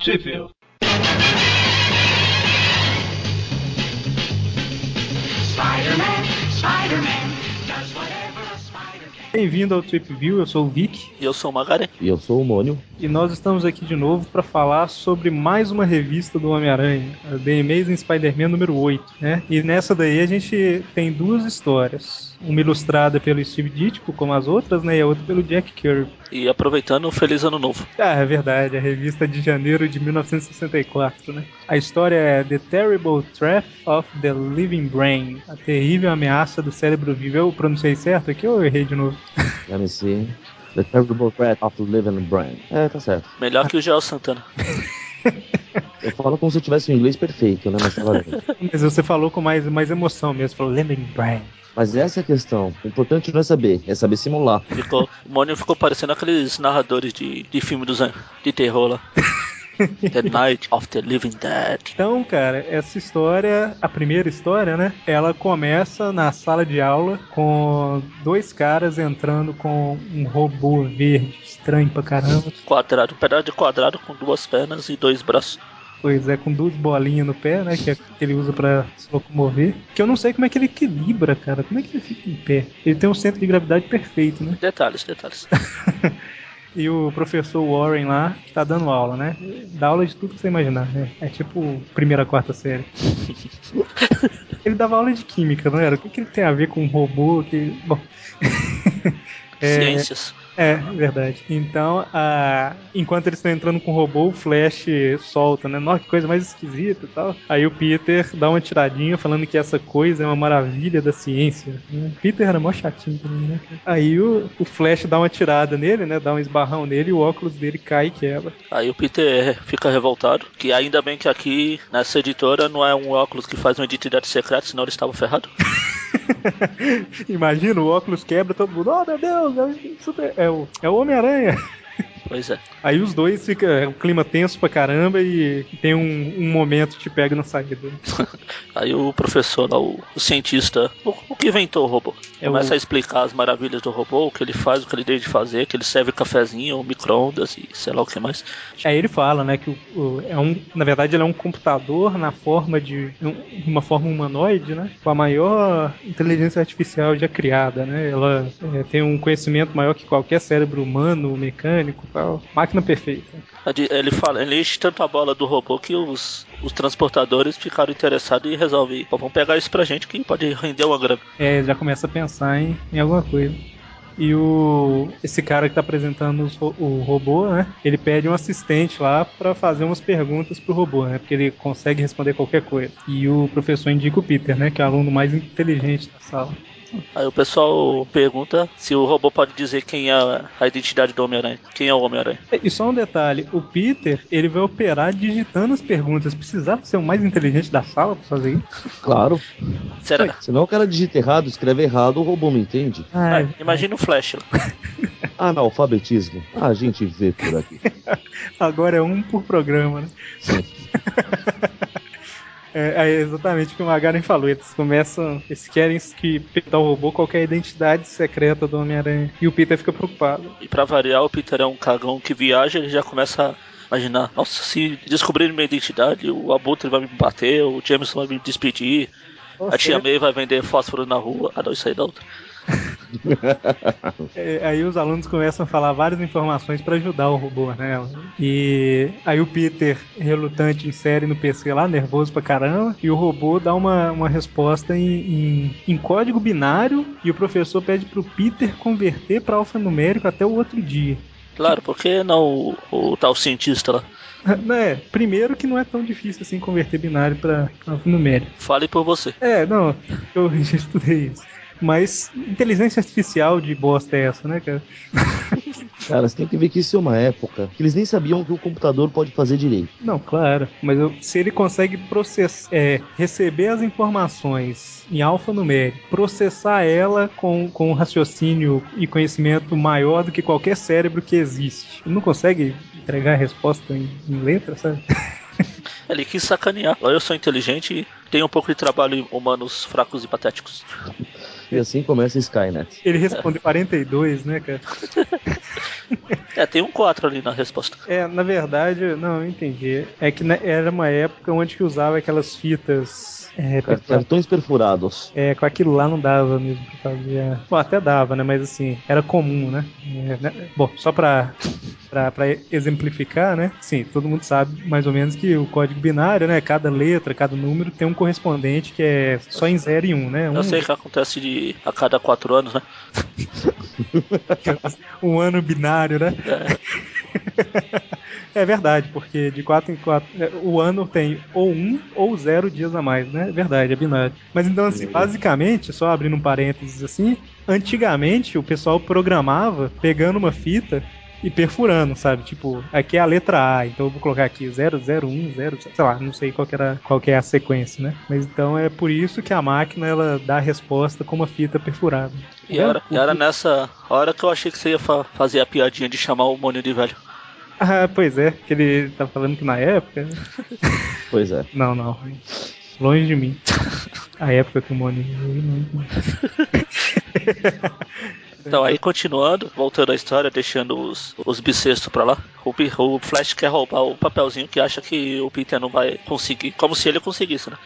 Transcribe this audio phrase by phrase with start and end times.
[0.00, 0.54] Sheffield.
[9.32, 11.86] Bem-vindo ao Trip View, eu sou o Vic E eu sou o Magaren.
[12.00, 12.76] E eu sou o Mônio.
[12.98, 17.38] e nós estamos aqui de novo para falar sobre mais uma revista do Homem-Aranha, a
[17.38, 19.42] The Amazing Spider-Man número 8, né?
[19.48, 22.36] E nessa daí a gente tem duas histórias.
[22.42, 24.96] Uma ilustrada pelo Steve Ditko, como as outras, né?
[24.96, 26.10] E a outra pelo Jack Kirby.
[26.32, 27.86] E aproveitando, um feliz ano novo.
[27.98, 31.44] Ah, é verdade, a revista de janeiro de 1964, né?
[31.68, 37.14] A história é The Terrible Threat of the Living Brain, a terrível ameaça do cérebro
[37.14, 37.36] vivo.
[37.36, 39.16] Eu pronunciei certo aqui ou eu errei de novo?
[39.68, 40.28] MC.
[40.74, 42.56] The Terrible Threat of the Living Brain.
[42.70, 43.28] É, tá certo.
[43.40, 44.44] Melhor que o Gel Santana.
[46.02, 47.76] Eu falo como se eu tivesse o inglês perfeito, né?
[47.78, 48.42] Mas valendo.
[48.72, 51.42] Mas você falou com mais, mais emoção mesmo, falou Living Brain.
[51.76, 52.74] Mas essa é a questão.
[52.82, 54.62] O importante não é saber, é saber simular.
[54.62, 59.00] Ficou, o Mônio ficou parecendo aqueles narradores de, de filme dos anos de terror lá.
[60.12, 61.80] The Night of the Living Dead.
[61.94, 64.92] Então, cara, essa história, a primeira história, né?
[65.06, 71.88] Ela começa na sala de aula com dois caras entrando com um robô verde, estranho
[71.88, 72.52] pra caramba.
[72.64, 75.58] Quadrado, um pedaço de quadrado com duas pernas e dois braços.
[76.02, 77.76] Pois é, com duas bolinhas no pé, né?
[77.76, 79.74] Que, é, que ele usa pra se locomover.
[79.94, 81.62] Que eu não sei como é que ele equilibra, cara.
[81.62, 82.66] Como é que ele fica em pé?
[82.86, 84.56] Ele tem um centro de gravidade perfeito, né?
[84.58, 85.46] Detalhes, detalhes.
[86.74, 89.36] E o professor Warren lá, que tá dando aula, né?
[89.74, 91.10] Dá aula de tudo que você imaginar, né?
[91.20, 92.84] É tipo primeira, quarta série.
[94.64, 95.96] ele dava aula de química, não era?
[95.96, 97.72] O que, que ele tem a ver com um robô que.
[97.84, 98.00] Bom.
[99.62, 100.34] É, Ciências.
[100.56, 101.44] É, verdade.
[101.48, 102.74] Então, a...
[102.94, 104.86] enquanto eles estão entrando com o robô, o Flash
[105.20, 105.78] solta, né?
[105.78, 107.34] Nossa, que coisa mais esquisita e tal.
[107.48, 111.74] Aí o Peter dá uma tiradinha falando que essa coisa é uma maravilha da ciência.
[111.90, 112.12] Né?
[112.20, 113.60] Peter era mó chatinho também, né?
[113.84, 116.20] Aí o, o Flash dá uma tirada nele, né?
[116.20, 118.52] Dá um esbarrão nele e o óculos dele cai e quebra.
[118.70, 120.46] Aí o Peter fica revoltado.
[120.58, 124.26] Que ainda bem que aqui nessa editora não é um óculos que faz uma identidade
[124.26, 125.48] secreta, senão ele estava ferrado.
[127.28, 130.94] Imagina, o óculos quebra, todo mundo, oh meu Deus, é super- é o, é o
[130.94, 131.56] Homem-Aranha.
[132.30, 132.60] Pois é.
[132.80, 136.92] Aí os dois fica é um clima tenso pra caramba e tem um, um momento
[136.92, 137.76] que te pega na saída.
[138.72, 142.74] Aí o professor o, o cientista, o, o que inventou o robô, É começa o-
[142.74, 145.28] a explicar as maravilhas do robô, o que ele faz, o que ele deve de
[145.28, 148.44] fazer, que ele serve cafezinho, micro-ondas e sei lá o que mais.
[148.84, 152.16] Aí ele fala, né, que o, o- é um, na verdade ele é um computador
[152.16, 157.84] na forma de um- uma forma humanoide, né, com a maior inteligência artificial já criada,
[157.84, 158.08] né.
[158.10, 162.42] Ela é, tem um conhecimento maior que qualquer cérebro humano, mecânico, tal.
[162.54, 163.24] Máquina perfeita.
[163.90, 168.50] Ele fala, ele enche tanto a bola do robô que os, os transportadores ficaram interessados
[168.50, 171.20] e resolvem, "Pô, vamos pegar isso pra gente que pode render uma grana.
[171.38, 173.54] É, já começa a pensar em, em alguma coisa.
[174.18, 177.66] E o esse cara que tá apresentando os o robô, né?
[177.82, 181.18] Ele pede um assistente lá pra fazer umas perguntas pro robô, né?
[181.18, 182.92] Porque ele consegue responder qualquer coisa.
[183.08, 184.70] E o professor indica o Peter, né?
[184.70, 186.52] Que é o aluno mais inteligente da sala.
[187.14, 191.58] Aí o pessoal pergunta se o robô pode dizer quem é a identidade do Homem-Aranha.
[191.74, 192.38] Quem é o Homem-Aranha?
[192.62, 196.34] E só um detalhe, o Peter, ele vai operar digitando as perguntas.
[196.34, 199.00] Precisava ser o mais inteligente da sala pra fazer isso?
[199.02, 199.40] Claro.
[200.02, 200.34] Será?
[200.40, 203.04] Senão o cara digita errado, escreve errado, o robô não entende.
[203.12, 204.72] Ah, imagina o Flash lá.
[205.38, 206.42] Analfabetismo.
[206.54, 207.80] Ah, a gente vê por aqui.
[208.60, 210.08] Agora é um por programa, né?
[210.40, 210.64] Sim.
[212.74, 214.48] É, é exatamente o que o Magaren falou.
[214.48, 215.42] Eles começam.
[215.48, 216.42] Eles querem que
[216.72, 219.32] o robô qualquer identidade secreta do Homem-Aranha.
[219.40, 220.54] E o Peter fica preocupado.
[220.60, 223.50] E pra variar, o Peter é um cagão que viaja, ele já começa
[223.90, 228.28] a imaginar, nossa, se descobrirem minha identidade, o Abutre vai me bater, o Jameson vai
[228.28, 229.08] me despedir,
[229.68, 231.52] a tia May vai vender fósforo na rua.
[231.54, 232.24] Ah não, isso aí da outra.
[234.34, 238.00] É, aí os alunos começam a falar várias informações pra ajudar o robô, né?
[238.38, 243.58] E aí o Peter, relutante, insere no PC lá, nervoso pra caramba, e o robô
[243.58, 248.76] dá uma, uma resposta em, em, em código binário, e o professor pede pro Peter
[248.76, 251.18] converter pra alfanumérico até o outro dia.
[251.56, 254.04] Claro, porque não o, o tal cientista lá?
[254.72, 258.52] É, primeiro que não é tão difícil assim converter binário pra alfanumérico.
[258.56, 259.34] Fale por você.
[259.38, 259.94] É, não,
[260.34, 261.59] eu já estudei isso.
[261.80, 264.82] Mas inteligência artificial de bosta é essa, né, cara?
[266.06, 268.44] Cara, você tem que ver que isso é uma época que eles nem sabiam o
[268.44, 269.90] que o computador pode fazer direito.
[270.00, 270.68] Não, claro.
[270.82, 277.70] Mas eu- se ele consegue processar, é, receber as informações em alfanumérico, processar ela com,
[277.70, 282.02] com um raciocínio e conhecimento maior do que qualquer cérebro que existe.
[282.04, 285.00] Ele não consegue entregar a resposta em, em letra, sabe?
[286.08, 286.96] Ele quis sacanear.
[287.00, 290.84] Eu sou inteligente e tenho um pouco de trabalho em humanos fracos e patéticos.
[291.70, 293.00] E assim começa Skynet.
[293.04, 294.80] Ele respondeu 42, né, cara?
[296.56, 297.96] É, tem um 4 ali na resposta.
[298.08, 300.04] É, na verdade, não, eu entendi.
[300.20, 303.39] É que era uma época onde que usava aquelas fitas.
[303.56, 305.32] É, Car- Cartões perfurados.
[305.34, 307.58] é, com aquilo lá não dava mesmo pra fazer.
[307.68, 308.42] Bom, até dava, né?
[308.42, 309.84] Mas assim, era comum, né?
[310.28, 310.68] É, né?
[310.76, 311.54] Bom, só pra,
[312.08, 313.72] pra, pra exemplificar, né?
[313.80, 316.60] Sim, todo mundo sabe mais ou menos que o código binário, né?
[316.60, 320.30] Cada letra, cada número tem um correspondente que é só em 0 e 1, um,
[320.30, 320.46] né?
[320.48, 322.82] Eu Um, sei que acontece de a cada 4 anos, né?
[325.22, 326.34] um ano binário, né?
[326.46, 327.00] É
[328.64, 330.30] verdade, porque de 4 em 4
[330.62, 333.48] o ano tem ou um ou zero dias a mais, né?
[333.48, 334.36] É verdade, é binário.
[334.52, 337.36] Mas então, assim, basicamente, só abrindo um parênteses assim,
[337.66, 341.04] antigamente o pessoal programava pegando uma fita
[341.42, 342.44] e perfurando, sabe?
[342.44, 346.18] Tipo, aqui é a letra A, então eu vou colocar aqui 001, 0, sei lá,
[346.18, 348.14] não sei qual que, era, qual que é a sequência, né?
[348.28, 351.78] Mas então é por isso que a máquina ela dá a resposta com uma fita
[351.78, 352.32] perfurada.
[352.68, 355.66] E era, e era nessa hora que eu achei que você ia fa- fazer a
[355.66, 357.16] piadinha de chamar o Mônio de velho.
[357.82, 360.28] Ah, pois é, que ele tá falando que na época.
[361.30, 361.64] Pois é.
[361.72, 362.18] Não, não.
[363.00, 363.56] Longe de mim.
[364.38, 365.24] A época que o Moni.
[368.64, 373.54] Então, aí continuando, voltando à história, deixando os, os bissextos pra lá, o, o Flash
[373.54, 377.20] quer roubar o papelzinho que acha que o Peter não vai conseguir, como se ele
[377.20, 377.76] conseguisse, né?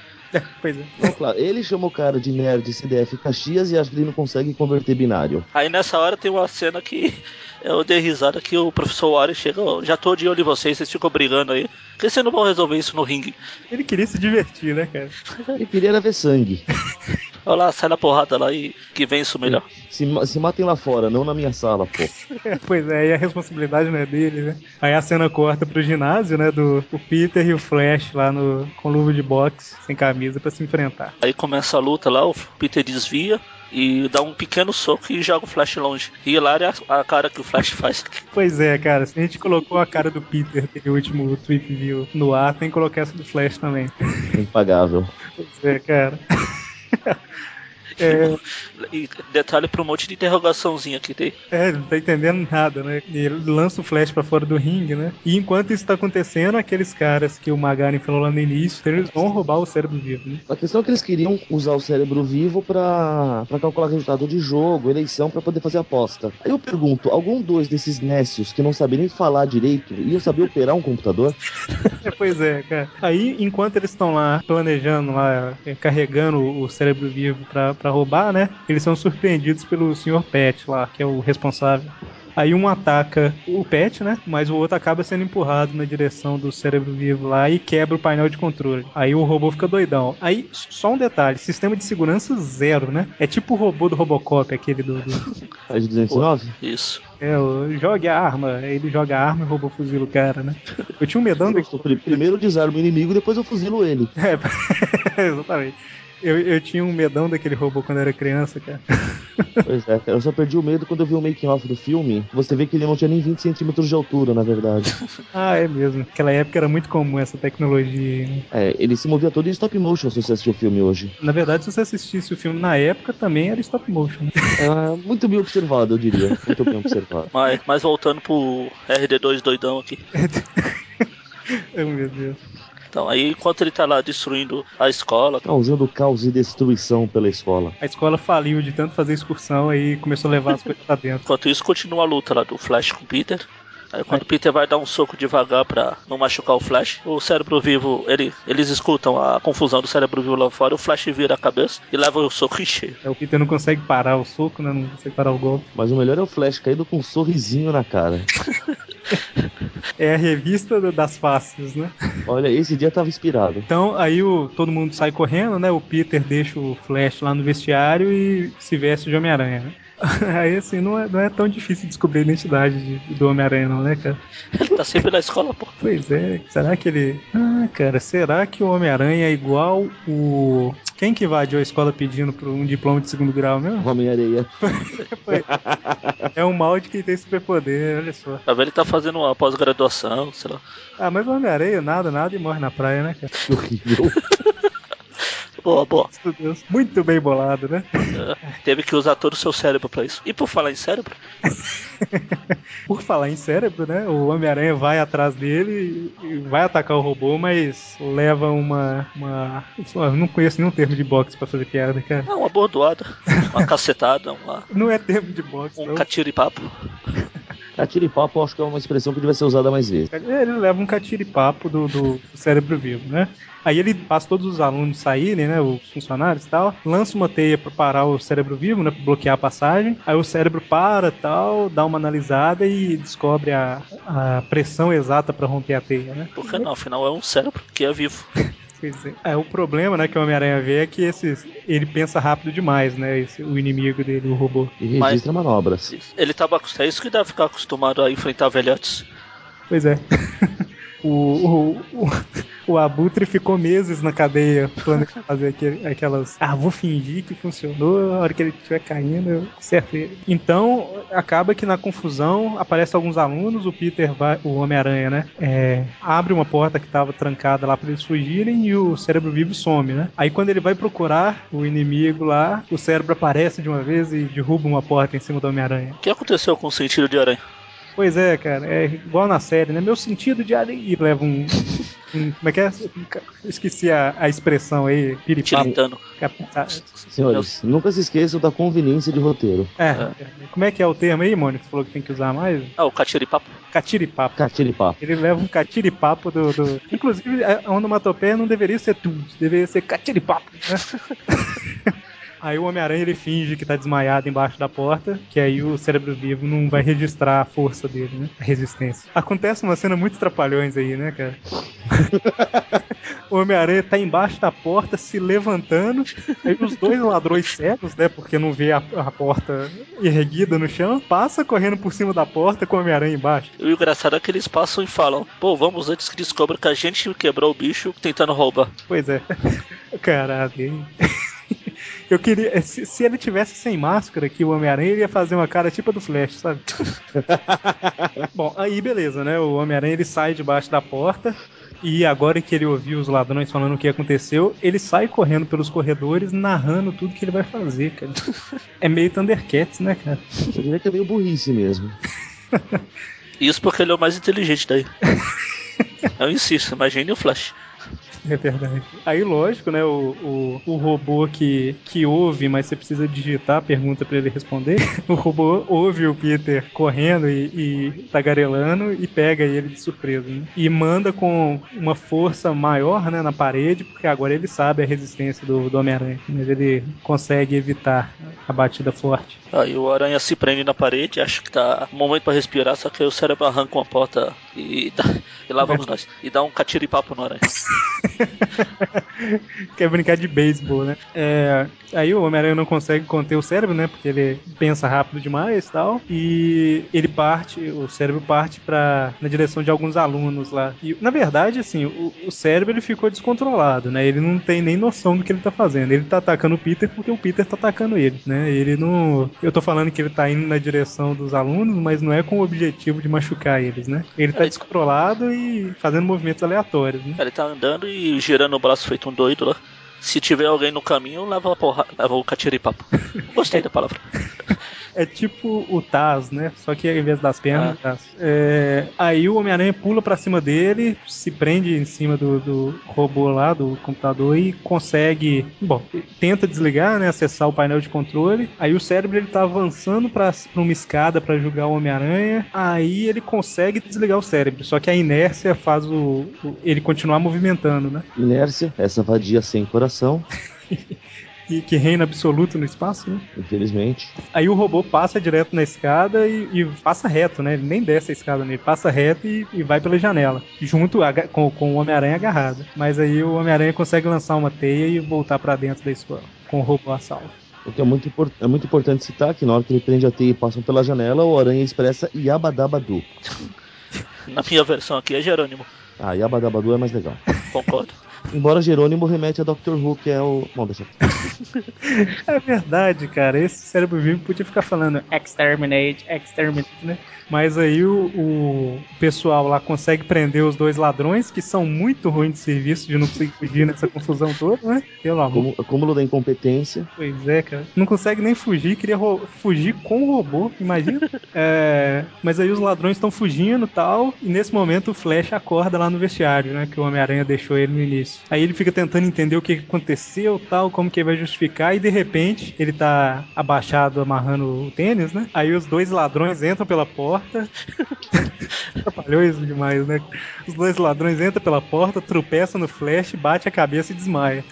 [0.61, 0.85] pois é.
[0.99, 4.13] Então, claro, ele chama o cara de nerd CDF Caxias e acha que ele não
[4.13, 5.45] consegue converter binário.
[5.55, 7.15] Aí nessa hora tem uma cena que
[7.63, 10.77] eu dei risada que o professor Warren chega, "Ó, já tô de olho em vocês,
[10.77, 11.69] vocês ficam brigando aí.
[11.95, 13.35] Por que vocês não vão resolver isso no ringue?
[13.71, 15.11] Ele queria se divertir, né, cara?
[15.55, 16.65] Ele queria era ver sangue.
[17.47, 19.63] Olha lá, sai na porrada lá e que vem isso melhor.
[19.91, 22.03] Se, se matem lá fora, não na minha sala, pô.
[22.45, 24.57] É, pois é, e a responsabilidade não é dele, né?
[24.81, 26.51] Aí a cena corta pro ginásio, né?
[26.51, 30.51] Do o Peter e o Flash lá no, com luva de boxe, sem camisa, pra
[30.51, 31.15] se enfrentar.
[31.21, 33.39] Aí começa a luta lá, o Peter desvia
[33.75, 36.13] e dá um pequeno soco e joga o Flash longe.
[36.25, 38.05] E hilária a, a cara que o Flash faz.
[38.33, 42.09] Pois é, cara, se a gente colocou a cara do Peter no último Tweep View
[42.15, 43.89] no ar, tem que colocar essa do Flash também.
[44.39, 45.05] Impagável.
[45.35, 46.19] Pois é, cara.
[47.99, 48.35] É,
[48.93, 51.33] E detalhe pro monte de interrogaçãozinha que tem.
[51.51, 53.01] É, ele não tá entendendo nada, né?
[53.09, 55.13] E ele lança o Flash pra fora do ringue, né?
[55.25, 59.11] E enquanto isso tá acontecendo, aqueles caras que o Magaren falou lá no início, eles
[59.15, 60.39] vão roubar o cérebro vivo, né?
[60.49, 64.39] A questão é que eles queriam usar o cérebro vivo pra, pra calcular resultado de
[64.39, 66.33] jogo, eleição, pra poder fazer aposta.
[66.45, 70.43] Aí eu pergunto, algum dois desses nécios que não sabem nem falar direito iam saber
[70.43, 71.35] operar um computador?
[72.05, 72.91] É, pois é, cara.
[73.01, 78.33] Aí, enquanto eles estão lá planejando, lá, é, carregando o cérebro vivo pra, pra roubar,
[78.33, 78.49] né?
[78.67, 80.23] Eles são surpreendidos pelo Sr.
[80.25, 81.91] Pet lá, que é o responsável.
[82.35, 84.19] Aí um ataca o Pet, né?
[84.27, 87.99] Mas o outro acaba sendo empurrado na direção do cérebro vivo lá e quebra o
[87.99, 88.87] painel de controle.
[88.95, 90.17] Aí o robô fica doidão.
[90.19, 93.07] Aí, só um detalhe: sistema de segurança zero, né?
[93.19, 95.03] É tipo o robô do Robocop, aquele do.
[95.03, 95.13] do-
[95.69, 96.49] A de 209?
[96.63, 97.03] Isso.
[97.21, 98.61] é, o jogue a arma.
[98.67, 100.57] Ele joga a arma e o robô fuzila o cara, né?
[100.99, 101.63] Eu tinha um medão de.
[102.05, 104.11] Primeiro eu desarmo o inimigo, depois eu fuzilo ele.
[104.17, 105.77] É, exatamente.
[106.25, 108.81] Eu, eu tinha um medão daquele robô quando era criança, cara.
[109.65, 111.75] Pois é, cara, eu só perdi o medo quando eu vi o making off do
[111.77, 112.25] filme.
[112.33, 114.93] Você vê que ele não tinha nem 20 centímetros de altura, na verdade.
[115.33, 116.01] Ah, é mesmo.
[116.01, 118.27] Naquela época era muito comum essa tecnologia.
[118.29, 118.43] né?
[118.53, 121.11] É, ele se movia todo em stop motion se você assistiu o filme hoje.
[121.21, 124.25] Na verdade, se você assistisse o filme na época, também era stop motion.
[124.25, 124.31] né?
[124.61, 126.39] É, muito bem observado, eu diria.
[126.47, 127.31] Muito bem observado.
[127.33, 129.99] Mas, mas voltando pro RD2 doidão aqui.
[131.77, 132.37] Oh, meu Deus.
[132.95, 137.73] Então, aí enquanto ele tá lá destruindo a escola, Causando caos e destruição pela escola.
[137.81, 141.23] A escola faliu de tanto fazer excursão aí começou a levar as coisas pra dentro.
[141.27, 143.45] enquanto isso continua a luta lá do Flash com o Peter.
[143.93, 147.21] Aí quando o Peter vai dar um soco devagar pra não machucar o Flash, o
[147.21, 151.35] cérebro vivo, ele, eles escutam a confusão do cérebro vivo lá fora, o Flash vira
[151.35, 152.97] a cabeça e leva o soco em cheio.
[153.05, 154.73] É, O Peter não consegue parar o soco, né?
[154.73, 155.65] Não consegue parar o golpe.
[155.75, 158.21] Mas o melhor é o Flash caído com um sorrisinho na cara.
[159.99, 161.91] É a revista das faces, né?
[162.27, 163.59] Olha, esse dia tava inspirado.
[163.59, 165.71] Então aí o, todo mundo sai correndo, né?
[165.71, 169.73] O Peter deixa o Flash lá no vestiário e se veste de Homem-Aranha, né?
[170.41, 173.83] Aí assim, não é, não é tão difícil descobrir a identidade de- do Homem-Aranha, não,
[173.83, 174.19] né, cara?
[174.59, 175.67] Ele tá sempre na escola, pô.
[175.79, 177.21] Pois é, será que ele.
[177.33, 180.75] Ah, cara, será que o Homem-Aranha é igual o.
[180.97, 183.89] Quem que invadiu a escola pedindo por um diploma de segundo grau mesmo?
[183.89, 184.47] Homem-Areia.
[186.37, 188.39] É um mal de quem tem superpoder, olha só.
[188.45, 190.61] Vai ver ele tá fazendo uma pós-graduação, sei lá.
[190.99, 193.33] Ah, mas o Homem-Aranha nada, nada e morre na praia, né, cara?
[193.33, 194.11] Que horrível.
[195.65, 196.11] Boa, boa.
[196.39, 197.83] Deus, muito bem bolado, né?
[197.95, 200.21] É, teve que usar todo o seu cérebro pra isso.
[200.27, 201.17] E por falar em cérebro,
[202.87, 204.07] Por falar em cérebro, né?
[204.07, 209.07] O Homem-Aranha vai atrás dele e vai atacar o robô, mas leva uma.
[209.17, 209.65] uma...
[209.95, 212.25] Eu não conheço nenhum termo de boxe pra fazer piada, cara.
[212.29, 213.07] ah, uma bordoada,
[213.53, 215.95] uma cacetada, uma, Não é termo de boxe, um não.
[215.95, 216.61] catiripapo.
[217.77, 220.11] Catiripapo acho que é uma expressão que devia ser usada mais vezes.
[220.13, 223.29] Ele leva um catiripapo do, do cérebro vivo, né?
[223.65, 225.61] Aí ele faz todos os alunos saírem, né?
[225.61, 228.91] Os funcionários e tal, lança uma teia pra parar o cérebro vivo, né?
[228.91, 229.97] Pra bloquear a passagem.
[230.07, 235.47] Aí o cérebro para tal, dá uma analisada e descobre a, a pressão exata pra
[235.47, 236.29] romper a teia, né?
[236.35, 238.25] Porque não, afinal é um cérebro que é vivo.
[238.85, 239.15] Pois é.
[239.25, 242.95] É, o problema, né, que o Homem-Aranha vê é que esses, ele pensa rápido demais,
[242.99, 243.21] né?
[243.21, 244.69] Esse, o inimigo dele, o robô.
[244.79, 245.95] E Mas- registra manobras.
[246.19, 246.61] Ele tava.
[246.79, 249.07] É isso que deve ficar acostumado a enfrentar velhotes.
[249.69, 249.95] Pois é.
[251.07, 252.07] O, o, o,
[252.67, 255.55] o Abutre ficou meses na cadeia planejando fazer
[255.85, 256.37] aquelas.
[256.41, 260.19] Ah, vou fingir que funcionou, a hora que ele estiver caindo, eu acerto ele.
[260.27, 265.25] Então, acaba que na confusão aparecem alguns alunos, o Peter vai, o Homem-Aranha, né?
[265.41, 269.55] é, abre uma porta que estava trancada lá para eles fugirem e o cérebro vivo
[269.55, 270.09] some, né?
[270.17, 274.25] Aí quando ele vai procurar o inimigo lá, o cérebro aparece de uma vez e
[274.25, 275.93] derruba uma porta em cima do Homem-Aranha.
[275.93, 277.39] O que aconteceu com o sentido de aranha?
[277.95, 279.81] Pois é, cara, é igual na série, né?
[279.81, 280.77] Meu sentido de areia.
[280.79, 281.47] E leva um.
[282.15, 282.71] um- como é que é?
[283.45, 285.73] Esqueci a, a expressão aí, piripapo.
[287.09, 289.69] Senhores, nunca se esqueçam da conveniência de roteiro.
[289.79, 291.65] É, como é que é o termo aí, Mônica?
[291.65, 292.63] Você falou que tem que usar mais?
[292.77, 293.51] Ah, o catiripapo.
[293.71, 294.37] Catiripapo.
[294.37, 294.99] Catiripapo.
[295.05, 296.81] Ele leva um catiripapo do, do.
[296.93, 300.77] Inclusive, a onomatopeia não deveria ser tudo, deveria ser catiripapo, né?
[302.45, 306.15] Aí o Homem-Aranha ele finge que tá desmaiado embaixo da porta, que aí o cérebro
[306.15, 308.29] vivo não vai registrar a força dele, né?
[308.39, 309.11] A resistência.
[309.15, 311.39] Acontece uma cena muito trapalhões aí, né, cara?
[313.31, 316.05] o Homem-Aranha tá embaixo da porta se levantando,
[316.45, 318.11] aí os dois ladrões cegos, né?
[318.11, 319.71] Porque não vê a, a porta
[320.03, 323.53] erguida no chão, passa correndo por cima da porta com o Homem-Aranha embaixo.
[323.59, 326.69] E o engraçado é que eles passam e falam: pô, vamos antes que descobra que
[326.69, 328.69] a gente quebrou o bicho tentando roubar.
[328.87, 329.23] Pois é.
[330.03, 330.85] Caralho.
[332.15, 332.63] Eu queria.
[332.63, 335.91] Se, se ele tivesse sem máscara aqui, o Homem-Aranha ele ia fazer uma cara tipo
[335.91, 336.61] a do Flash, sabe?
[338.33, 339.37] Bom, aí beleza, né?
[339.41, 341.35] O Homem-Aranha ele sai debaixo da porta.
[341.83, 345.69] E agora que ele ouviu os ladrões falando o que aconteceu, ele sai correndo pelos
[345.69, 348.13] corredores, narrando tudo que ele vai fazer, cara.
[348.81, 350.19] É meio Thundercats, né, cara?
[350.47, 351.91] Eu diria que é meio burrice mesmo.
[353.41, 354.87] Isso porque ele é o mais inteligente daí.
[356.21, 357.53] Eu insisto, imagine o Flash.
[358.29, 358.83] É verdade.
[359.05, 359.85] Aí, lógico, né?
[359.85, 360.17] O,
[360.67, 364.77] o, o robô que, que ouve, mas você precisa digitar a pergunta pra ele responder.
[365.07, 370.27] O robô ouve o Peter correndo e, e tagarelando e pega ele de surpresa.
[370.27, 370.43] Né?
[370.57, 375.47] E manda com uma força maior né, na parede, porque agora ele sabe a resistência
[375.47, 376.19] do, do Homem-Aranha.
[376.27, 378.15] Mas ele consegue evitar
[378.49, 379.39] a batida forte.
[379.53, 382.89] Aí o aranha se prende na parede, acha que tá um momento pra respirar, só
[382.89, 385.05] que aí o cérebro arranca uma porta e, dá,
[385.49, 386.09] e lá vamos nós.
[386.23, 387.41] E dá um catiripapo no aranha.
[389.77, 390.97] Quer brincar de beisebol, né?
[391.15, 393.87] É, aí o Homem-Aranha não consegue conter o cérebro, né?
[393.87, 396.01] Porque ele pensa rápido demais e tal.
[396.09, 400.75] E ele parte, o cérebro parte para na direção de alguns alunos lá.
[400.83, 404.07] E, na verdade, assim, o, o cérebro ele ficou descontrolado, né?
[404.07, 405.93] Ele não tem nem noção do que ele tá fazendo.
[405.93, 408.51] Ele tá atacando o Peter porque o Peter tá atacando ele, né?
[408.51, 409.31] Ele não.
[409.43, 412.39] Eu tô falando que ele tá indo na direção dos alunos, mas não é com
[412.39, 414.05] o objetivo de machucar eles, né?
[414.17, 414.49] Ele tá É.
[414.49, 417.15] descontrolado e fazendo movimentos aleatórios, né?
[417.19, 419.57] Ele tá andando e girando o braço feito um doido lá.
[420.01, 422.85] Se tiver alguém no caminho, leva a porra, leva o catiripapo.
[423.35, 423.99] Gostei da palavra.
[424.97, 426.53] É tipo o Taz, né?
[426.57, 428.15] Só que ao invés das pernas, o Taz.
[428.19, 433.29] É, aí o Homem-Aranha pula pra cima dele, se prende em cima do, do robô
[433.29, 435.45] lá, do computador, e consegue.
[435.61, 435.83] Bom,
[436.21, 437.09] tenta desligar, né?
[437.09, 438.49] Acessar o painel de controle.
[438.59, 442.47] Aí o cérebro ele tá avançando pra, pra uma escada pra julgar o Homem-Aranha.
[442.53, 444.65] Aí ele consegue desligar o cérebro.
[444.65, 448.03] Só que a inércia faz o, o- ele continuar movimentando, né?
[448.17, 450.25] Inércia, essa vadia sem coração,
[451.49, 453.21] E que reina absoluto no espaço, né?
[453.37, 454.09] infelizmente.
[454.33, 457.53] Aí o robô passa direto na escada e, e passa reto, né?
[457.55, 461.29] Ele nem desce a escada nele, passa reto e, e vai pela janela, junto aga-
[461.29, 462.65] com, com o Homem-Aranha agarrado.
[462.75, 466.61] Mas aí o Homem-Aranha consegue lançar uma teia e voltar pra dentro da escola, com
[466.61, 467.31] o robô a salvo.
[467.67, 468.11] O que é muito,
[468.41, 470.83] é muito importante citar que na hora que ele prende a teia e passam pela
[470.83, 473.03] janela, o aranha expressa Yabadabadu.
[474.29, 475.65] Na minha versão aqui é Jerônimo.
[475.99, 477.17] Ah, Yabadabadu é mais legal.
[477.53, 477.93] Concordo.
[478.33, 480.47] Embora Jerônimo remete a Doctor Who, que é o.
[480.55, 480.85] Bom, deixa.
[482.27, 483.39] É verdade, cara.
[483.39, 486.99] Esse cérebro vivo podia ficar falando exterminate, exterminate, né?
[487.31, 492.35] Mas aí o, o pessoal lá consegue prender os dois ladrões, que são muito ruins
[492.35, 494.83] de serviço, de não conseguir fugir nessa confusão toda, né?
[495.03, 495.55] Pelo amor.
[495.59, 496.87] Acúmulo da incompetência.
[496.97, 497.65] Pois é, cara.
[497.75, 498.99] Não consegue nem fugir, queria
[499.41, 501.01] fugir com o robô, imagina.
[501.37, 505.77] É, mas aí os ladrões estão fugindo e tal, e nesse momento o Flash acorda
[505.77, 506.69] lá no vestiário, né?
[506.71, 508.14] Que o Homem-Aranha deixou ele no início.
[508.15, 508.25] Isso.
[508.31, 511.81] Aí ele fica tentando entender o que aconteceu, tal, como que ele vai justificar, e
[511.81, 515.29] de repente ele tá abaixado amarrando o tênis, né?
[515.35, 517.49] Aí os dois ladrões entram pela porta.
[518.77, 520.01] Atrapalhou isso demais, né?
[520.47, 524.45] Os dois ladrões entram pela porta, tropeçam no flash, bate a cabeça e desmaia.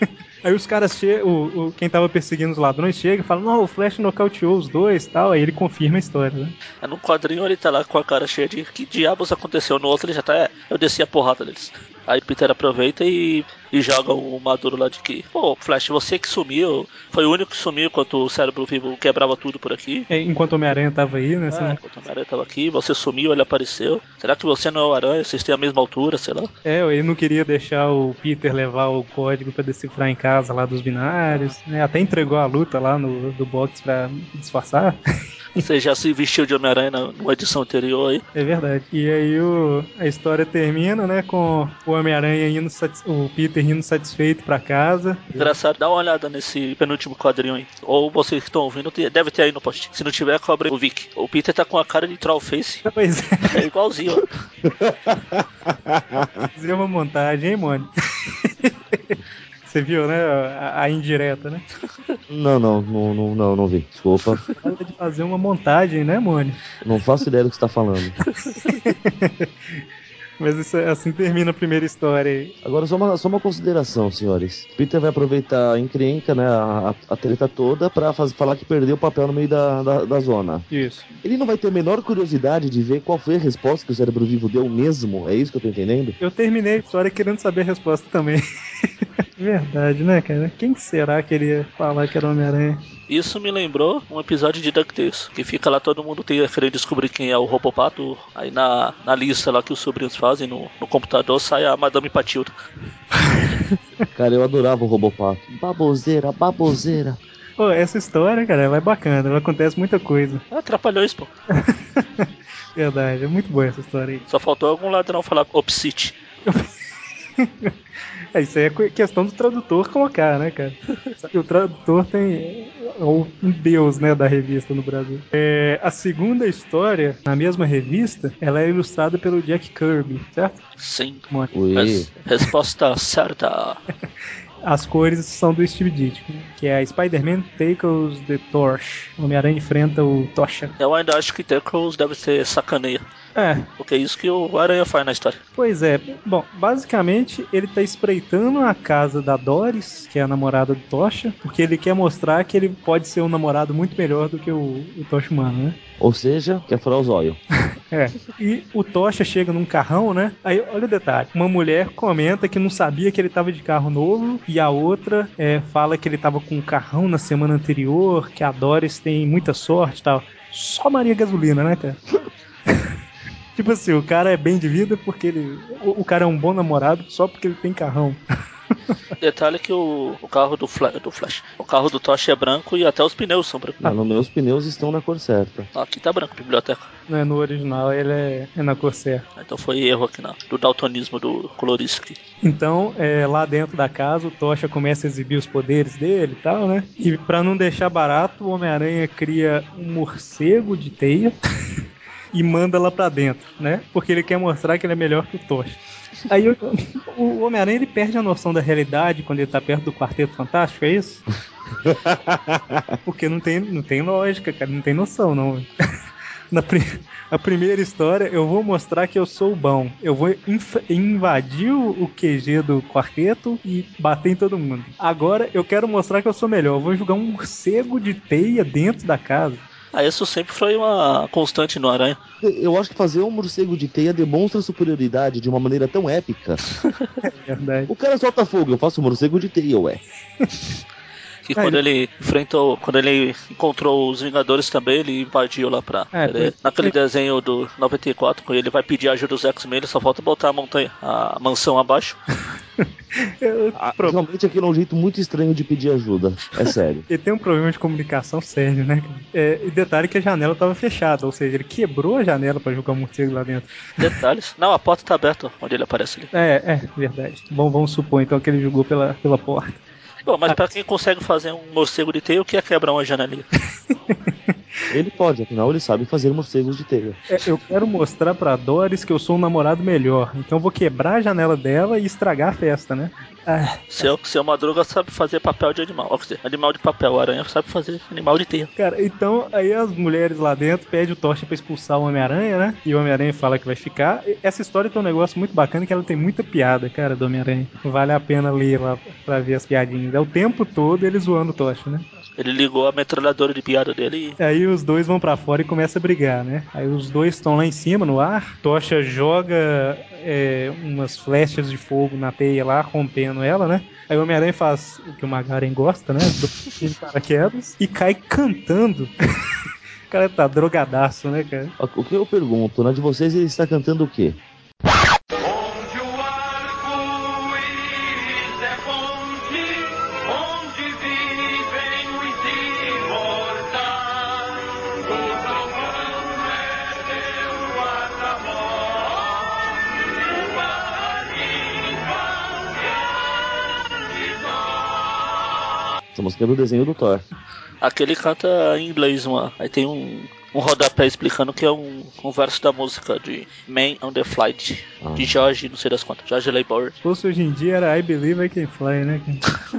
[0.42, 3.62] Aí os caras chegam, o, o- quem tava perseguindo os ladrões chega e fala: Não,
[3.62, 5.32] o Flash nocauteou os dois tal.
[5.32, 6.50] Aí ele confirma a história, né?
[6.80, 9.78] É, no quadrinho ele tá lá com a cara cheia de que diabos aconteceu.
[9.78, 10.34] No outro ele já tá.
[10.34, 11.70] É, eu desci a porrada deles.
[12.10, 15.24] Aí Peter aproveita e, e joga o Maduro lá de que.
[15.32, 16.86] Pô, Flash, você que sumiu.
[17.10, 20.04] Foi o único que sumiu enquanto o cérebro vivo quebrava tudo por aqui.
[20.08, 21.48] É, Enquanto o Homem-Aranha tava aí, né?
[21.48, 24.00] É, enquanto o Homem-Aranha tava aqui, você sumiu, ele apareceu.
[24.18, 25.24] Será que você não é o Aranha?
[25.24, 26.42] Vocês têm a mesma altura, sei lá.
[26.64, 30.66] É, ele não queria deixar o Peter levar o código pra decifrar em casa lá
[30.66, 31.82] dos binários, né?
[31.82, 34.94] Até entregou a luta lá no do box pra disfarçar.
[35.52, 38.22] Você já se vestiu de Homem-Aranha na- numa edição anterior aí.
[38.36, 38.84] É verdade.
[38.92, 42.68] E aí o, a história termina, né, com o Homem-Aranha indo,
[43.04, 45.16] o Peter indo satisfeito pra casa.
[45.34, 47.66] Engraçado, dá uma olhada nesse penúltimo quadrinho aí.
[47.82, 49.90] Ou vocês que estão ouvindo, deve ter aí no post.
[49.92, 51.08] Se não tiver, cobre o Vic.
[51.16, 52.80] O Peter tá com a cara de Trollface.
[52.92, 54.20] Pois é, É igualzinho, ó.
[56.54, 57.88] fazer uma montagem, hein, Mônio?
[59.64, 61.62] Você viu, né, a, a indireta, né?
[62.28, 63.86] Não, não, não, não, não, não vi.
[63.88, 64.36] Desculpa.
[64.36, 66.52] Fala de fazer uma montagem, né, Mônio?
[66.84, 68.12] Não faço ideia do que você tá falando.
[70.40, 72.52] Mas isso, é- assim termina a primeira história aí.
[72.64, 74.66] Agora, só uma, só uma consideração, senhores.
[74.74, 78.94] Peter vai aproveitar a encrenca, né, a, a, treta toda, pra faz, falar que perdeu
[78.96, 80.64] o papel no meio da, da, da zona.
[80.70, 81.04] Isso.
[81.22, 83.94] Ele não vai ter a menor curiosidade de ver qual foi a resposta que o
[83.94, 85.28] cérebro vivo deu mesmo?
[85.28, 86.14] É isso que eu tô entendendo?
[86.18, 88.40] Eu terminei a história querendo saber a resposta também.
[89.36, 90.50] Verdade, né, cara?
[90.56, 92.78] Quem será que ele ia falar que era Homem-Aranha?
[93.10, 97.08] Isso me lembrou um episódio de DuckTales, que fica lá todo mundo tem- querendo descobrir
[97.08, 98.16] quem é o Robopato.
[98.36, 102.08] Aí na, na lista lá que os sobrinhos fazem no, no computador sai a Madame
[102.08, 102.52] Patilda.
[104.16, 105.40] Cara, eu adorava o Robopato.
[105.60, 107.18] Baboseira, baboseira.
[107.56, 110.40] Pô, essa história, cara, ela é bacana, ela acontece muita coisa.
[110.50, 111.26] Ah, Atrapalhões, pô.
[112.74, 114.22] Verdade, é muito boa essa história aí.
[114.28, 116.14] Só faltou algum ladrão falar Opsite.
[118.32, 120.72] É, isso aí é que- questão do tradutor colocar, né, cara?
[121.16, 122.34] Sabe o tradutor tem.
[122.98, 125.20] É o um deus, né, da revista no Brasil.
[125.32, 130.62] É, a segunda história, na mesma revista, ela é ilustrada pelo Jack Kirby, certo?
[130.76, 131.18] Sim.
[131.74, 133.76] Res- resposta certa.
[134.62, 139.10] As cores são do Steve Ditko, que é a Spider-Man Tackles the Torch.
[139.18, 140.70] O Homem-Aranha enfrenta o Tocha.
[140.78, 143.00] Eu ainda acho que Tackles deve ser sacaneia.
[143.34, 145.38] É, Porque é isso que o Aranha faz na história.
[145.54, 146.00] Pois é.
[146.26, 151.32] Bom, basicamente ele tá espreitando a casa da Doris, que é a namorada do Tocha,
[151.40, 154.84] porque ele quer mostrar que ele pode ser um namorado muito melhor do que o,
[154.96, 155.74] o Tocha humano, né?
[155.98, 157.36] Ou seja, quer furar os olhos.
[157.90, 158.08] É.
[158.38, 160.32] E o Tocha chega num carrão, né?
[160.44, 161.28] Aí, olha o detalhe.
[161.34, 165.28] Uma mulher comenta que não sabia que ele tava de carro novo, e a outra
[165.36, 169.26] é, fala que ele tava com um carrão na semana anterior, que a Doris tem
[169.26, 170.22] muita sorte e tal.
[170.52, 171.96] Só Maria Gasolina, né, cara?
[173.56, 175.58] tipo assim, o cara é bem de vida porque ele.
[175.82, 178.14] O, o cara é um bom namorado só porque ele tem carrão.
[179.20, 182.76] Detalhe que o, o carro do, Fla- do Flash, o carro do Tosh é branco
[182.76, 183.80] e até os pneus são brancos.
[183.80, 185.66] Mas nos meus pneus estão na cor certa.
[185.74, 186.80] Aqui tá branco, biblioteca.
[187.08, 187.24] Né?
[187.24, 189.40] No original ele é, é na cor certa.
[189.40, 192.14] Então foi erro aqui na, do daltonismo do colorista aqui.
[192.42, 196.36] Então, é, lá dentro da casa, o Tocha começa a exibir os poderes dele e
[196.42, 196.82] tal, né?
[196.98, 201.32] E pra não deixar barato, o Homem-Aranha cria um morcego de teia
[202.32, 203.84] e manda lá pra dentro, né?
[203.92, 205.76] Porque ele quer mostrar que ele é melhor que o Tocha.
[206.30, 206.56] Aí o,
[207.06, 210.84] o Homem-Aranha ele perde a noção da realidade quando ele tá perto do Quarteto Fantástico,
[210.84, 211.22] é isso?
[213.04, 215.66] Porque não tem, não tem lógica, cara, não tem noção, não.
[216.50, 216.82] Na pri-
[217.30, 219.90] a primeira história, eu vou mostrar que eu sou bom.
[220.02, 220.28] Eu vou
[220.88, 224.84] invadir o o QG do quarteto e bater em todo mundo.
[224.98, 226.76] Agora eu quero mostrar que eu sou melhor.
[226.76, 229.58] Eu vou jogar um morcego de teia dentro da casa.
[229.92, 232.16] Ah, isso sempre foi uma constante no Aranha.
[232.42, 236.56] Eu acho que fazer um morcego de teia demonstra superioridade de uma maneira tão épica.
[237.46, 237.86] Verdade.
[237.88, 240.00] O cara solta fogo, eu faço um morcego de teia, ué.
[241.54, 246.06] Que Ah, quando ele enfrentou, quando ele encontrou os Vingadores também, ele invadiu lá pra.
[246.12, 249.86] É, ele- pois- naquele desenho do 94, quando ele vai pedir ajuda dos X-Men, ele
[249.86, 252.16] só falta botar a montanha, a mansão abaixo.
[253.40, 256.32] Eu- Ah, Realmente aquilo é um jeito muito estranho de pedir ajuda.
[256.56, 257.04] É sério.
[257.08, 259.02] Ele tem um problema de comunicação sério, né?
[259.34, 262.72] É, e detalhe que a janela tava fechada, ou seja, ele quebrou a janela pra
[262.72, 263.68] jogar o morcego lá dentro.
[263.98, 264.54] Detalhes.
[264.56, 266.28] Não, a porta tá aberta onde ele aparece ali.
[266.32, 267.42] É, é, verdade.
[267.50, 269.72] Bom, vamos supor então que ele jogou pela, pela porta.
[270.24, 273.04] Bom, mas pra quem consegue fazer um morcego de teia, o que é quebrar uma
[273.04, 273.44] janelinha?
[274.92, 277.14] Ele pode, afinal ele sabe fazer morcegos de teia.
[277.28, 280.32] É, eu quero mostrar pra Doris que eu sou um namorado melhor.
[280.36, 283.10] Então eu vou quebrar a janela dela e estragar a festa, né?
[283.46, 286.08] Ah, Seu, seu Madruga sabe fazer papel de animal.
[286.10, 287.18] Ó, quer dizer, animal de papel.
[287.18, 288.68] Aranha sabe fazer animal de teia.
[288.76, 292.76] cara, então aí as mulheres lá dentro pedem o Tocha pra expulsar o Homem-Aranha, né?
[292.84, 294.22] E o Homem-Aranha fala que vai ficar.
[294.42, 297.66] Essa história tem um negócio muito bacana que ela tem muita piada, cara, do Homem-Aranha.
[297.84, 300.14] Vale a pena ler lá pra ver as piadinhas.
[300.14, 302.00] É o tempo todo ele zoando o Tocha, né?
[302.40, 305.64] Ele ligou a metralhadora de piada dele e Aí os dois vão pra fora e
[305.64, 306.64] começa a brigar, né?
[306.72, 308.58] Aí os dois estão lá em cima no ar.
[308.62, 313.82] Tocha joga é, umas flechas de fogo na teia lá, rompendo ela, né?
[314.08, 316.20] Aí o Homem-Aranha faz o que o Magaren gosta, né?
[316.40, 316.48] Do
[316.98, 319.06] paraquedas e cai cantando.
[320.06, 321.68] O cara tá drogadaço, né, cara?
[321.78, 324.34] O que eu pergunto, na de vocês ele está cantando o quê?
[346.12, 347.20] Essa música é do desenho do Thor.
[347.80, 349.52] aquele canta em inglês, uma.
[349.58, 350.22] Aí tem um,
[350.54, 354.84] um rodapé explicando que é um, um verso da música de Man on the Flight,
[355.04, 355.10] Ah.
[355.14, 356.92] de Jorge, não sei das quantas, Jorge Labour.
[356.94, 359.20] Se fosse hoje em dia era I Believe I Can Fly, né?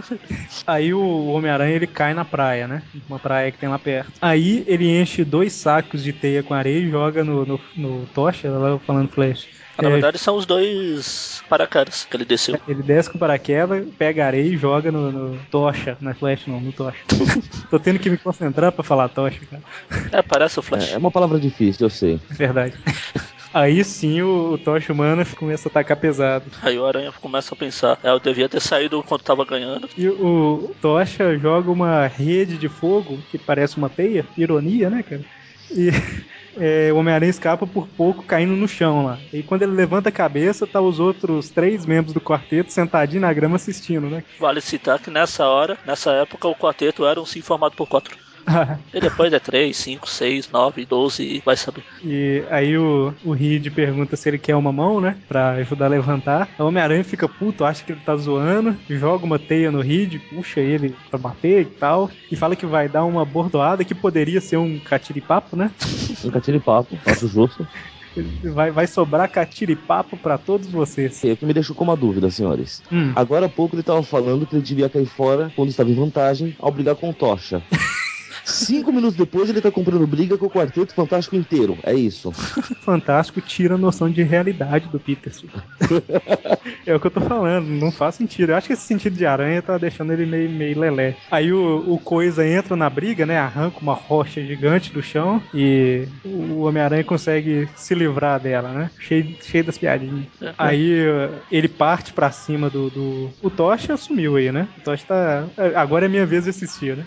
[0.66, 2.82] Aí o Homem-Aranha ele cai na praia, né?
[3.08, 4.12] Uma praia que tem lá perto.
[4.22, 8.50] Aí ele enche dois sacos de teia com areia e joga no, no, no Tocha,
[8.50, 9.48] lá falando Flash.
[9.82, 12.60] Na É, verdade são os dois paraquedas que ele desceu.
[12.68, 15.98] Ele desce com paraquedas, pega areia e joga no, no Tocha.
[16.00, 17.00] Não é Flash, não, no Tocha.
[17.70, 19.64] Tô tendo que me concentrar pra falar Tocha, cara.
[20.12, 20.92] É, parece o Flash.
[20.92, 22.20] É, é uma palavra difícil, eu sei.
[22.32, 22.74] É verdade.
[23.54, 26.46] Aí sim o, o Tocha humano começa a atacar pesado.
[26.62, 29.90] Aí o Aranha começa a pensar, é, eu devia ter saído quando tava ganhando.
[29.98, 35.22] E o Tocha joga uma rede de fogo que parece uma teia, ironia, né, cara?
[35.70, 35.90] E
[36.58, 39.18] é, o Homem-Aranha escapa por pouco caindo no chão lá.
[39.32, 43.34] E quando ele levanta a cabeça, tá os outros três membros do quarteto sentadinhos na
[43.34, 44.24] grama assistindo, né?
[44.40, 48.18] Vale citar que nessa hora, nessa época, o quarteto era um sim formado por quatro.
[48.94, 51.84] E depois é 3, 5, 6, 9, 12 e vai saber.
[52.04, 55.18] e aí o, o Reed pergunta se ele quer uma mão, né?
[55.28, 56.50] Pra ajudar a levantar.
[56.60, 60.60] O Homem-Aranha fica puto, acha que ele tá zoando, joga uma teia no Reed, puxa
[60.60, 62.10] ele pra bater e tal.
[62.32, 65.72] E fala que vai dar uma bordoada que poderia ser um catiripapo, né?
[66.24, 67.68] Um catiripapo, acho justo.
[68.44, 71.24] Vai, vai sobrar catiripapo pra todos vocês.
[71.24, 72.84] E o que me deixou com uma dúvida, senhores.
[72.92, 73.14] Hum.
[73.16, 76.54] Agora há pouco ele tava falando que ele devia cair fora quando estava em vantagem
[76.60, 77.64] ao brigar com o Tocha.
[78.44, 81.78] Cinco minutos depois ele tá comprando briga com o Quarteto Fantástico inteiro.
[81.84, 82.32] É isso.
[82.82, 85.48] Fantástico tira a noção de realidade do Peterson.
[86.86, 88.52] é o que eu tô falando, não faz sentido.
[88.52, 91.16] Eu acho que esse sentido de aranha tá deixando ele meio, meio lelé.
[91.30, 93.38] Aí o, o Coisa entra na briga, né?
[93.38, 98.92] Arranca uma rocha gigante do chão e o Homem-Aranha consegue se livrar dela, né?
[99.00, 100.26] Cheio, cheio das piadinhas.
[100.58, 103.30] Aí uh, ele parte pra cima do, do.
[103.42, 104.68] O Tocha sumiu aí, né?
[104.78, 105.46] O Tocha tá.
[105.76, 107.06] Agora é minha vez de assistir, né?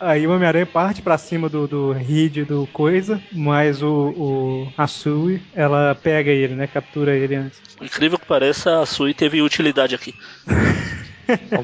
[0.00, 4.86] Aí o Homem-Aranha parte pra cima do, do Reed do Coisa, mas o, o a
[4.86, 6.66] Sue, ela pega ele, né?
[6.66, 7.60] Captura ele antes.
[7.80, 10.14] Incrível que pareça, a Sui teve utilidade aqui.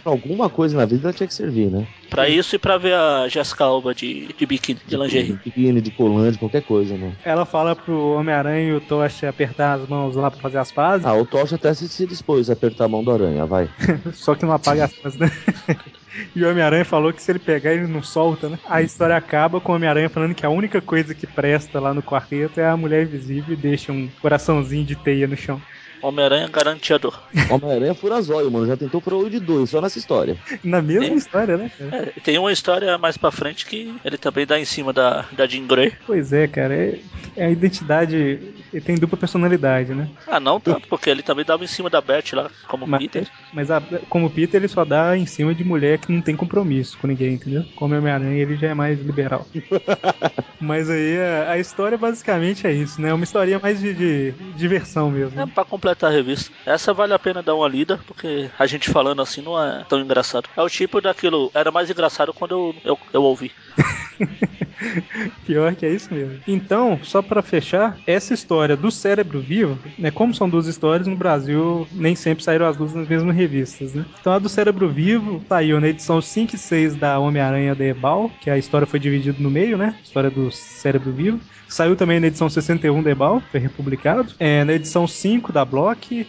[0.04, 1.86] Alguma coisa na vida ela tinha que servir, né?
[2.08, 5.38] Pra isso e pra ver a Jessica Alba de, de biquíni, de lingerie.
[5.44, 7.12] Biquíni, de colante, qualquer coisa, né?
[7.24, 11.06] Ela fala pro Homem-Aranha e o Tocha apertar as mãos lá pra fazer as pazes,
[11.06, 13.68] Ah, o Tocha até se, dispôs a apertar a mão do aranha, vai.
[14.12, 15.30] só que não apaga as mãos, né?
[16.34, 18.58] E o Homem-Aranha falou que se ele pegar, ele não solta, né?
[18.68, 22.02] A história acaba com o Homem-Aranha falando que a única coisa que presta lá no
[22.02, 25.60] quarteto é a mulher invisível e deixa um coraçãozinho de teia no chão.
[26.02, 27.18] Homem-Aranha garantiador.
[27.50, 28.66] Homem-Aranha fura zóio, mano.
[28.66, 30.36] Já tentou furar olho de dois, só nessa história.
[30.64, 31.14] Na mesma É.
[31.14, 31.70] história, né?
[31.76, 32.12] cara?
[32.16, 35.46] É, tem uma história mais pra frente que ele também dá em cima da, da
[35.46, 35.92] Jean Grey.
[36.06, 36.74] Pois é, cara.
[36.74, 36.98] É,
[37.36, 38.16] é a identidade.
[38.72, 40.08] Ele tem dupla personalidade, né?
[40.26, 43.26] Ah, não tanto, porque ele também dava em cima da Beth lá, como Mas, Peter.
[43.52, 46.96] mas a- como Peter, ele só dá em cima de mulher que não tem compromisso
[46.98, 47.64] com ninguém, entendeu?
[47.74, 49.46] Como Homem-Aranha, ele já é mais liberal.
[50.60, 53.10] mas aí a, a história basicamente é isso, né?
[53.10, 55.40] É uma historinha mais de, de diversão mesmo.
[55.40, 56.50] É pra completar a revista.
[56.64, 60.00] Essa vale a pena dar uma lida, porque a gente falando assim não é tão
[60.00, 60.48] engraçado.
[60.56, 61.50] É o tipo daquilo.
[61.54, 63.52] Era mais engraçado quando eu, eu, eu ouvi.
[65.46, 66.40] Pior que é isso mesmo.
[66.46, 70.10] Então, só pra fechar, essa história do cérebro vivo, né?
[70.10, 74.04] Como são duas histórias, no Brasil nem sempre saíram as duas nas mesmas revistas, né?
[74.20, 78.30] Então a do cérebro vivo saiu na edição 5 e 6 da Homem-Aranha da Ebal,
[78.40, 79.94] que a história foi dividida no meio, né?
[80.02, 81.40] História do cérebro vivo.
[81.70, 84.34] Saiu também na edição 61 da Ebal, foi republicado.
[84.40, 85.79] É, na edição 5 da Block,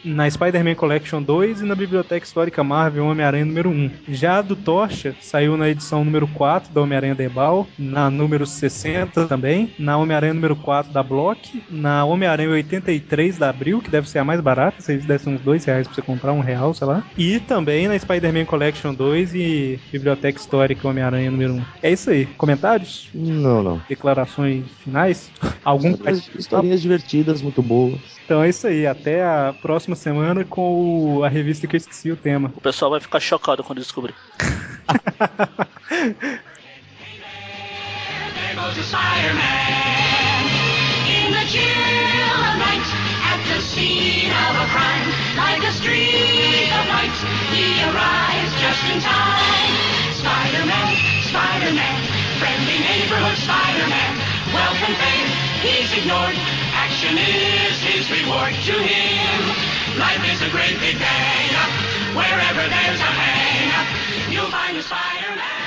[0.05, 3.91] na Spider-Man Collection 2 e na Biblioteca Histórica Marvel Homem-Aranha número 1.
[4.09, 8.45] Já a do Tocha saiu na edição número 4 da Homem-Aranha da Ebal, na número
[8.45, 14.09] 60 também, na Homem-Aranha número 4 da Block, na Homem-Aranha 83 da Abril, que deve
[14.09, 16.73] ser a mais barata, se eles dessem uns 2 reais pra você comprar, um real,
[16.73, 17.03] sei lá.
[17.17, 21.61] E também na Spider-Man Collection 2 e Biblioteca Histórica Homem-Aranha número 1.
[21.83, 22.25] É isso aí.
[22.25, 23.09] Comentários?
[23.13, 23.81] Não, não.
[23.89, 25.29] Declarações finais?
[25.63, 25.95] Algum
[26.37, 27.99] historinhas divertidas, muito boas.
[28.25, 28.87] Então é isso aí.
[28.87, 32.51] Até a próxima semana com o- a revista que eu esqueci o tema.
[32.55, 34.13] O pessoal vai ficar chocado quando descobrir.
[38.81, 40.43] Spider-Man
[41.07, 42.87] in the chill of night
[43.29, 45.05] at the scene of a crime.
[45.37, 47.15] Like a streak of light,
[47.53, 49.71] he arrives just in time.
[50.17, 50.89] Spider-Man,
[51.29, 51.99] Spider-Man,
[52.39, 54.13] friendly neighborhood Spider-Man.
[54.55, 55.29] Wealth and fame,
[55.61, 56.35] he's ignored.
[57.01, 59.97] Action is his reward to him.
[59.97, 62.15] Life is a great big bang.
[62.15, 65.60] Wherever there's a hang, you'll find a spider.